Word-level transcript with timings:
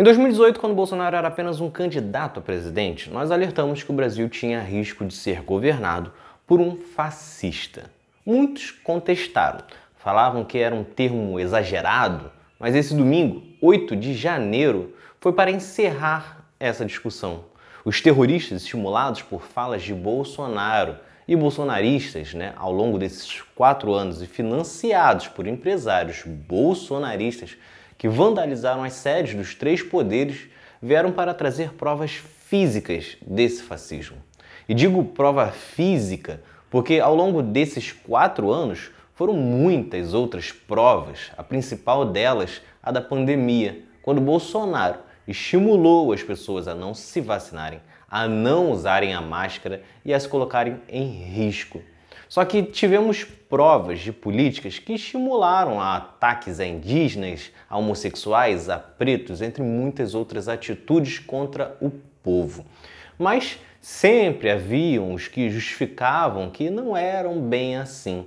Em 0.00 0.04
2018, 0.04 0.60
quando 0.60 0.76
Bolsonaro 0.76 1.16
era 1.16 1.26
apenas 1.26 1.60
um 1.60 1.68
candidato 1.68 2.38
a 2.38 2.40
presidente, 2.40 3.10
nós 3.10 3.32
alertamos 3.32 3.82
que 3.82 3.90
o 3.90 3.94
Brasil 3.94 4.28
tinha 4.28 4.60
risco 4.60 5.04
de 5.04 5.12
ser 5.12 5.42
governado 5.42 6.12
por 6.46 6.60
um 6.60 6.76
fascista. 6.76 7.90
Muitos 8.24 8.70
contestaram, 8.70 9.64
falavam 9.96 10.44
que 10.44 10.56
era 10.56 10.72
um 10.72 10.84
termo 10.84 11.40
exagerado, 11.40 12.30
mas 12.60 12.76
esse 12.76 12.94
domingo, 12.94 13.42
8 13.60 13.96
de 13.96 14.14
janeiro, 14.14 14.94
foi 15.20 15.32
para 15.32 15.50
encerrar 15.50 16.46
essa 16.60 16.84
discussão. 16.86 17.46
Os 17.84 18.00
terroristas 18.00 18.62
estimulados 18.62 19.22
por 19.22 19.42
falas 19.42 19.82
de 19.82 19.92
Bolsonaro 19.92 20.94
e 21.26 21.34
bolsonaristas, 21.34 22.34
né, 22.34 22.52
ao 22.56 22.72
longo 22.72 23.00
desses 23.00 23.42
quatro 23.56 23.92
anos 23.92 24.22
e 24.22 24.26
financiados 24.26 25.26
por 25.26 25.48
empresários 25.48 26.22
bolsonaristas 26.24 27.56
que 27.98 28.08
vandalizaram 28.08 28.84
as 28.84 28.94
sedes 28.94 29.34
dos 29.34 29.54
três 29.54 29.82
poderes, 29.82 30.48
vieram 30.80 31.10
para 31.10 31.34
trazer 31.34 31.74
provas 31.74 32.12
físicas 32.12 33.16
desse 33.26 33.62
fascismo. 33.62 34.16
E 34.68 34.72
digo 34.72 35.04
prova 35.04 35.48
física 35.48 36.40
porque 36.70 37.00
ao 37.00 37.14
longo 37.14 37.42
desses 37.42 37.92
quatro 37.92 38.52
anos 38.52 38.90
foram 39.14 39.34
muitas 39.34 40.14
outras 40.14 40.52
provas, 40.52 41.32
a 41.36 41.42
principal 41.42 42.04
delas 42.04 42.62
a 42.82 42.92
da 42.92 43.00
pandemia, 43.00 43.82
quando 44.00 44.20
Bolsonaro 44.20 45.00
estimulou 45.26 46.12
as 46.12 46.22
pessoas 46.22 46.68
a 46.68 46.74
não 46.74 46.94
se 46.94 47.20
vacinarem, 47.20 47.80
a 48.08 48.26
não 48.26 48.70
usarem 48.70 49.12
a 49.12 49.20
máscara 49.20 49.82
e 50.04 50.14
a 50.14 50.20
se 50.20 50.28
colocarem 50.28 50.80
em 50.88 51.04
risco. 51.04 51.82
Só 52.28 52.44
que 52.44 52.62
tivemos 52.62 53.24
provas 53.24 54.00
de 54.00 54.12
políticas 54.12 54.78
que 54.78 54.94
estimularam 54.94 55.80
a 55.80 55.96
ataques 55.96 56.60
a 56.60 56.66
indígenas, 56.66 57.50
a 57.68 57.78
homossexuais, 57.78 58.68
a 58.68 58.78
pretos, 58.78 59.40
entre 59.40 59.62
muitas 59.62 60.14
outras 60.14 60.48
atitudes 60.48 61.18
contra 61.18 61.76
o 61.80 61.90
povo. 62.22 62.66
Mas 63.18 63.58
sempre 63.80 64.50
haviam 64.50 65.14
os 65.14 65.28
que 65.28 65.48
justificavam 65.48 66.50
que 66.50 66.68
não 66.68 66.96
eram 66.96 67.40
bem 67.40 67.76
assim. 67.76 68.26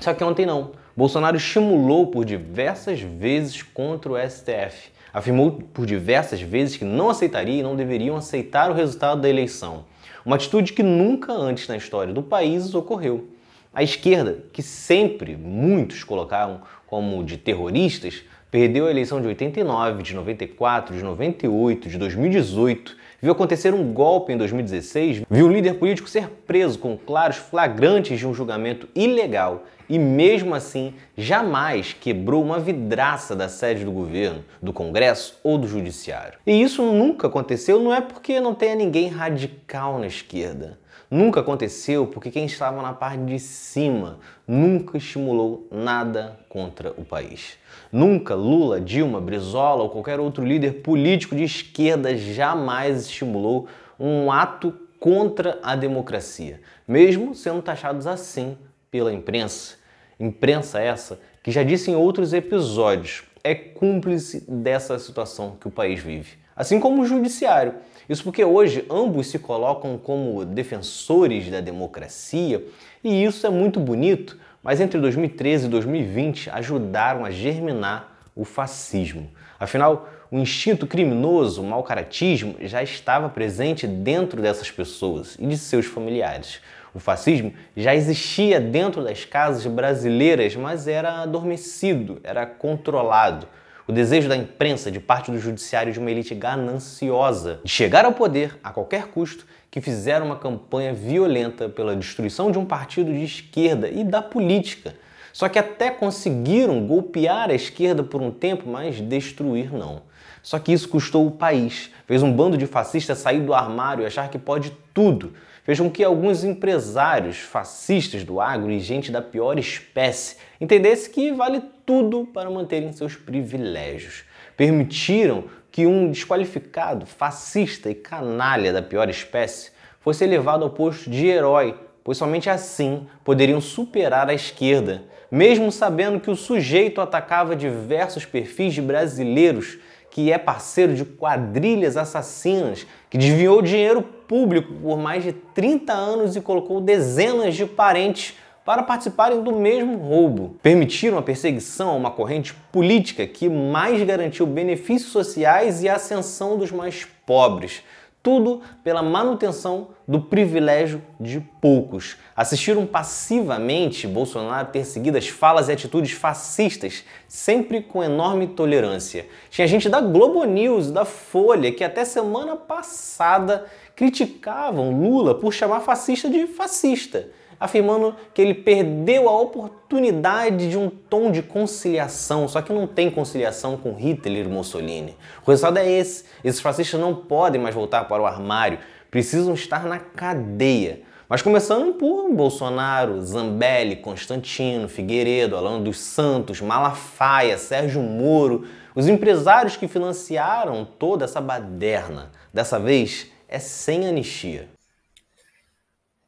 Só 0.00 0.14
que 0.14 0.24
ontem 0.24 0.46
não. 0.46 0.72
Bolsonaro 0.96 1.36
estimulou 1.36 2.06
por 2.06 2.24
diversas 2.24 3.00
vezes 3.00 3.62
contra 3.62 4.12
o 4.12 4.18
STF. 4.18 4.90
Afirmou 5.12 5.52
por 5.52 5.84
diversas 5.84 6.40
vezes 6.40 6.76
que 6.76 6.84
não 6.84 7.10
aceitaria 7.10 7.60
e 7.60 7.62
não 7.62 7.76
deveriam 7.76 8.16
aceitar 8.16 8.70
o 8.70 8.74
resultado 8.74 9.20
da 9.20 9.28
eleição. 9.28 9.84
Uma 10.24 10.36
atitude 10.36 10.72
que 10.72 10.82
nunca 10.82 11.32
antes 11.32 11.66
na 11.66 11.76
história 11.76 12.14
do 12.14 12.22
país 12.22 12.74
ocorreu. 12.74 13.28
A 13.74 13.82
esquerda, 13.82 14.44
que 14.52 14.62
sempre 14.62 15.36
muitos 15.36 16.04
colocaram 16.04 16.60
como 16.86 17.24
de 17.24 17.36
terroristas, 17.36 18.22
perdeu 18.52 18.86
a 18.86 18.90
eleição 18.90 19.20
de 19.20 19.26
89, 19.26 20.02
de 20.02 20.14
94, 20.14 20.94
de 20.94 21.02
98, 21.02 21.88
de 21.88 21.96
2018 21.96 22.96
viu 23.22 23.30
acontecer 23.30 23.72
um 23.72 23.92
golpe 23.92 24.32
em 24.32 24.36
2016, 24.36 25.22
viu 25.30 25.46
um 25.46 25.52
líder 25.52 25.74
político 25.74 26.08
ser 26.08 26.28
preso 26.44 26.76
com 26.76 26.98
claros 26.98 27.36
flagrantes 27.36 28.18
de 28.18 28.26
um 28.26 28.34
julgamento 28.34 28.88
ilegal 28.96 29.62
e, 29.88 29.96
mesmo 29.96 30.56
assim, 30.56 30.94
jamais 31.16 31.92
quebrou 31.92 32.42
uma 32.42 32.58
vidraça 32.58 33.36
da 33.36 33.48
sede 33.48 33.84
do 33.84 33.92
governo, 33.92 34.44
do 34.60 34.72
Congresso 34.72 35.38
ou 35.44 35.56
do 35.56 35.68
Judiciário. 35.68 36.40
E 36.44 36.60
isso 36.60 36.82
nunca 36.82 37.28
aconteceu, 37.28 37.78
não 37.80 37.94
é 37.94 38.00
porque 38.00 38.40
não 38.40 38.54
tenha 38.54 38.74
ninguém 38.74 39.08
radical 39.08 40.00
na 40.00 40.08
esquerda. 40.08 40.81
Nunca 41.12 41.40
aconteceu 41.40 42.06
porque 42.06 42.30
quem 42.30 42.46
estava 42.46 42.80
na 42.80 42.94
parte 42.94 43.22
de 43.24 43.38
cima 43.38 44.18
nunca 44.48 44.96
estimulou 44.96 45.68
nada 45.70 46.40
contra 46.48 46.90
o 46.92 47.04
país. 47.04 47.58
Nunca 47.92 48.34
Lula, 48.34 48.80
Dilma, 48.80 49.20
Brizola 49.20 49.82
ou 49.82 49.90
qualquer 49.90 50.18
outro 50.18 50.42
líder 50.42 50.80
político 50.80 51.36
de 51.36 51.44
esquerda 51.44 52.16
jamais 52.16 53.02
estimulou 53.02 53.68
um 54.00 54.32
ato 54.32 54.72
contra 54.98 55.58
a 55.62 55.76
democracia, 55.76 56.62
mesmo 56.88 57.34
sendo 57.34 57.60
taxados 57.60 58.06
assim 58.06 58.56
pela 58.90 59.12
imprensa. 59.12 59.76
Imprensa 60.18 60.80
essa 60.80 61.20
que 61.42 61.50
já 61.50 61.62
disse 61.62 61.90
em 61.90 61.94
outros 61.94 62.32
episódios 62.32 63.24
é 63.44 63.54
cúmplice 63.54 64.50
dessa 64.50 64.98
situação 64.98 65.58
que 65.60 65.68
o 65.68 65.70
país 65.70 66.00
vive, 66.02 66.38
assim 66.56 66.78
como 66.78 67.02
o 67.02 67.06
judiciário 67.06 67.74
isso 68.08 68.24
porque 68.24 68.44
hoje 68.44 68.84
ambos 68.90 69.28
se 69.28 69.38
colocam 69.38 69.96
como 69.96 70.44
defensores 70.44 71.48
da 71.50 71.60
democracia 71.60 72.62
e 73.02 73.24
isso 73.24 73.46
é 73.46 73.50
muito 73.50 73.78
bonito, 73.78 74.38
mas 74.62 74.80
entre 74.80 75.00
2013 75.00 75.66
e 75.66 75.68
2020 75.68 76.50
ajudaram 76.50 77.24
a 77.24 77.30
germinar 77.30 78.12
o 78.34 78.44
fascismo. 78.44 79.30
Afinal, 79.58 80.08
o 80.30 80.38
instinto 80.38 80.86
criminoso, 80.86 81.62
o 81.62 81.64
mau 81.64 81.82
caratismo, 81.82 82.56
já 82.60 82.82
estava 82.82 83.28
presente 83.28 83.86
dentro 83.86 84.42
dessas 84.42 84.70
pessoas 84.70 85.36
e 85.38 85.46
de 85.46 85.56
seus 85.56 85.86
familiares. 85.86 86.60
O 86.94 86.98
fascismo 86.98 87.52
já 87.76 87.94
existia 87.94 88.60
dentro 88.60 89.02
das 89.04 89.24
casas 89.24 89.66
brasileiras, 89.66 90.56
mas 90.56 90.88
era 90.88 91.22
adormecido, 91.22 92.20
era 92.24 92.44
controlado 92.44 93.46
o 93.86 93.92
desejo 93.92 94.28
da 94.28 94.36
imprensa, 94.36 94.90
de 94.90 95.00
parte 95.00 95.30
do 95.30 95.38
judiciário 95.38 95.92
de 95.92 95.98
uma 95.98 96.10
elite 96.10 96.34
gananciosa 96.34 97.60
de 97.64 97.70
chegar 97.70 98.04
ao 98.04 98.12
poder 98.12 98.58
a 98.62 98.70
qualquer 98.70 99.08
custo, 99.08 99.46
que 99.70 99.80
fizeram 99.80 100.26
uma 100.26 100.36
campanha 100.36 100.92
violenta 100.92 101.68
pela 101.68 101.96
destruição 101.96 102.50
de 102.50 102.58
um 102.58 102.64
partido 102.64 103.12
de 103.12 103.24
esquerda 103.24 103.88
e 103.88 104.04
da 104.04 104.20
política. 104.20 104.94
Só 105.32 105.48
que 105.48 105.58
até 105.58 105.90
conseguiram 105.90 106.86
golpear 106.86 107.50
a 107.50 107.54
esquerda 107.54 108.02
por 108.02 108.20
um 108.20 108.30
tempo, 108.30 108.68
mas 108.68 109.00
destruir 109.00 109.72
não. 109.72 110.02
Só 110.42 110.58
que 110.58 110.72
isso 110.72 110.88
custou 110.88 111.26
o 111.26 111.30
país, 111.30 111.90
fez 112.06 112.22
um 112.22 112.32
bando 112.32 112.58
de 112.58 112.66
fascistas 112.66 113.18
sair 113.18 113.40
do 113.40 113.54
armário 113.54 114.02
e 114.02 114.06
achar 114.06 114.28
que 114.28 114.38
pode 114.38 114.72
tudo 114.92 115.32
fez 115.64 115.78
com 115.78 115.90
que 115.90 116.02
alguns 116.02 116.44
empresários 116.44 117.38
fascistas 117.38 118.24
do 118.24 118.40
agro 118.40 118.70
e 118.70 118.80
gente 118.80 119.12
da 119.12 119.22
pior 119.22 119.58
espécie 119.58 120.36
entendessem 120.60 121.12
que 121.12 121.32
vale 121.32 121.62
tudo 121.86 122.26
para 122.26 122.50
manterem 122.50 122.92
seus 122.92 123.14
privilégios. 123.14 124.24
Permitiram 124.56 125.44
que 125.70 125.86
um 125.86 126.10
desqualificado 126.10 127.06
fascista 127.06 127.88
e 127.88 127.94
canalha 127.94 128.72
da 128.72 128.82
pior 128.82 129.08
espécie 129.08 129.70
fosse 130.00 130.24
elevado 130.24 130.64
ao 130.64 130.70
posto 130.70 131.08
de 131.08 131.26
herói, 131.26 131.78
pois 132.04 132.18
somente 132.18 132.50
assim 132.50 133.06
poderiam 133.24 133.60
superar 133.60 134.28
a 134.28 134.34
esquerda, 134.34 135.04
mesmo 135.30 135.70
sabendo 135.72 136.20
que 136.20 136.30
o 136.30 136.36
sujeito 136.36 137.00
atacava 137.00 137.56
diversos 137.56 138.26
perfis 138.26 138.74
de 138.74 138.82
brasileiros 138.82 139.78
que 140.12 140.30
é 140.30 140.36
parceiro 140.36 140.94
de 140.94 141.06
quadrilhas 141.06 141.96
assassinas, 141.96 142.86
que 143.08 143.16
desviou 143.16 143.62
dinheiro 143.62 144.06
público 144.32 144.72
por 144.80 144.96
mais 144.96 145.22
de 145.22 145.34
30 145.34 145.92
anos 145.92 146.36
e 146.36 146.40
colocou 146.40 146.80
dezenas 146.80 147.54
de 147.54 147.66
parentes 147.66 148.34
para 148.64 148.82
participarem 148.82 149.42
do 149.42 149.52
mesmo 149.54 149.98
roubo. 149.98 150.56
Permitiram 150.62 151.18
a 151.18 151.22
perseguição 151.22 151.90
a 151.90 151.92
uma 151.92 152.10
corrente 152.10 152.54
política 152.72 153.26
que 153.26 153.46
mais 153.46 154.02
garantiu 154.02 154.46
benefícios 154.46 155.12
sociais 155.12 155.82
e 155.82 155.88
a 155.88 155.96
ascensão 155.96 156.56
dos 156.56 156.72
mais 156.72 157.06
pobres 157.26 157.82
tudo 158.22 158.60
pela 158.84 159.02
manutenção 159.02 159.88
do 160.06 160.20
privilégio 160.20 161.02
de 161.18 161.40
poucos. 161.40 162.16
Assistiram 162.36 162.86
passivamente 162.86 164.06
Bolsonaro 164.06 164.68
ter 164.68 164.84
seguido 164.84 165.18
as 165.18 165.28
falas 165.28 165.68
e 165.68 165.72
atitudes 165.72 166.12
fascistas, 166.12 167.04
sempre 167.26 167.82
com 167.82 168.02
enorme 168.02 168.46
tolerância. 168.46 169.26
Tinha 169.50 169.66
gente 169.66 169.88
da 169.88 170.00
Globo 170.00 170.44
News, 170.44 170.90
da 170.90 171.04
Folha, 171.04 171.72
que 171.72 171.82
até 171.82 172.04
semana 172.04 172.56
passada 172.56 173.66
criticavam 173.96 174.90
Lula 174.90 175.34
por 175.34 175.52
chamar 175.52 175.80
fascista 175.80 176.30
de 176.30 176.46
fascista 176.46 177.28
afirmando 177.58 178.14
que 178.34 178.42
ele 178.42 178.54
perdeu 178.54 179.28
a 179.28 179.40
oportunidade 179.40 180.70
de 180.70 180.76
um 180.76 180.88
tom 180.88 181.30
de 181.30 181.42
conciliação, 181.42 182.48
só 182.48 182.60
que 182.60 182.72
não 182.72 182.86
tem 182.86 183.10
conciliação 183.10 183.76
com 183.76 183.94
Hitler 183.94 184.46
e 184.46 184.48
Mussolini. 184.48 185.16
O 185.46 185.50
resultado 185.50 185.78
é 185.78 185.90
esse: 185.90 186.24
esses 186.42 186.60
fascistas 186.60 187.00
não 187.00 187.14
podem 187.14 187.60
mais 187.60 187.74
voltar 187.74 188.04
para 188.04 188.22
o 188.22 188.26
armário, 188.26 188.78
precisam 189.10 189.54
estar 189.54 189.84
na 189.84 189.98
cadeia. 189.98 191.00
Mas 191.28 191.40
começando 191.40 191.94
por 191.94 192.30
Bolsonaro, 192.30 193.22
Zambelli, 193.22 193.96
Constantino, 193.96 194.86
Figueiredo, 194.86 195.56
Alano 195.56 195.84
dos 195.84 195.98
Santos, 195.98 196.60
Malafaia, 196.60 197.56
Sérgio 197.56 198.02
Moro, 198.02 198.66
os 198.94 199.08
empresários 199.08 199.74
que 199.74 199.88
financiaram 199.88 200.84
toda 200.84 201.24
essa 201.24 201.40
baderna. 201.40 202.30
Dessa 202.52 202.78
vez 202.78 203.28
é 203.48 203.58
sem 203.58 204.06
anistia. 204.06 204.71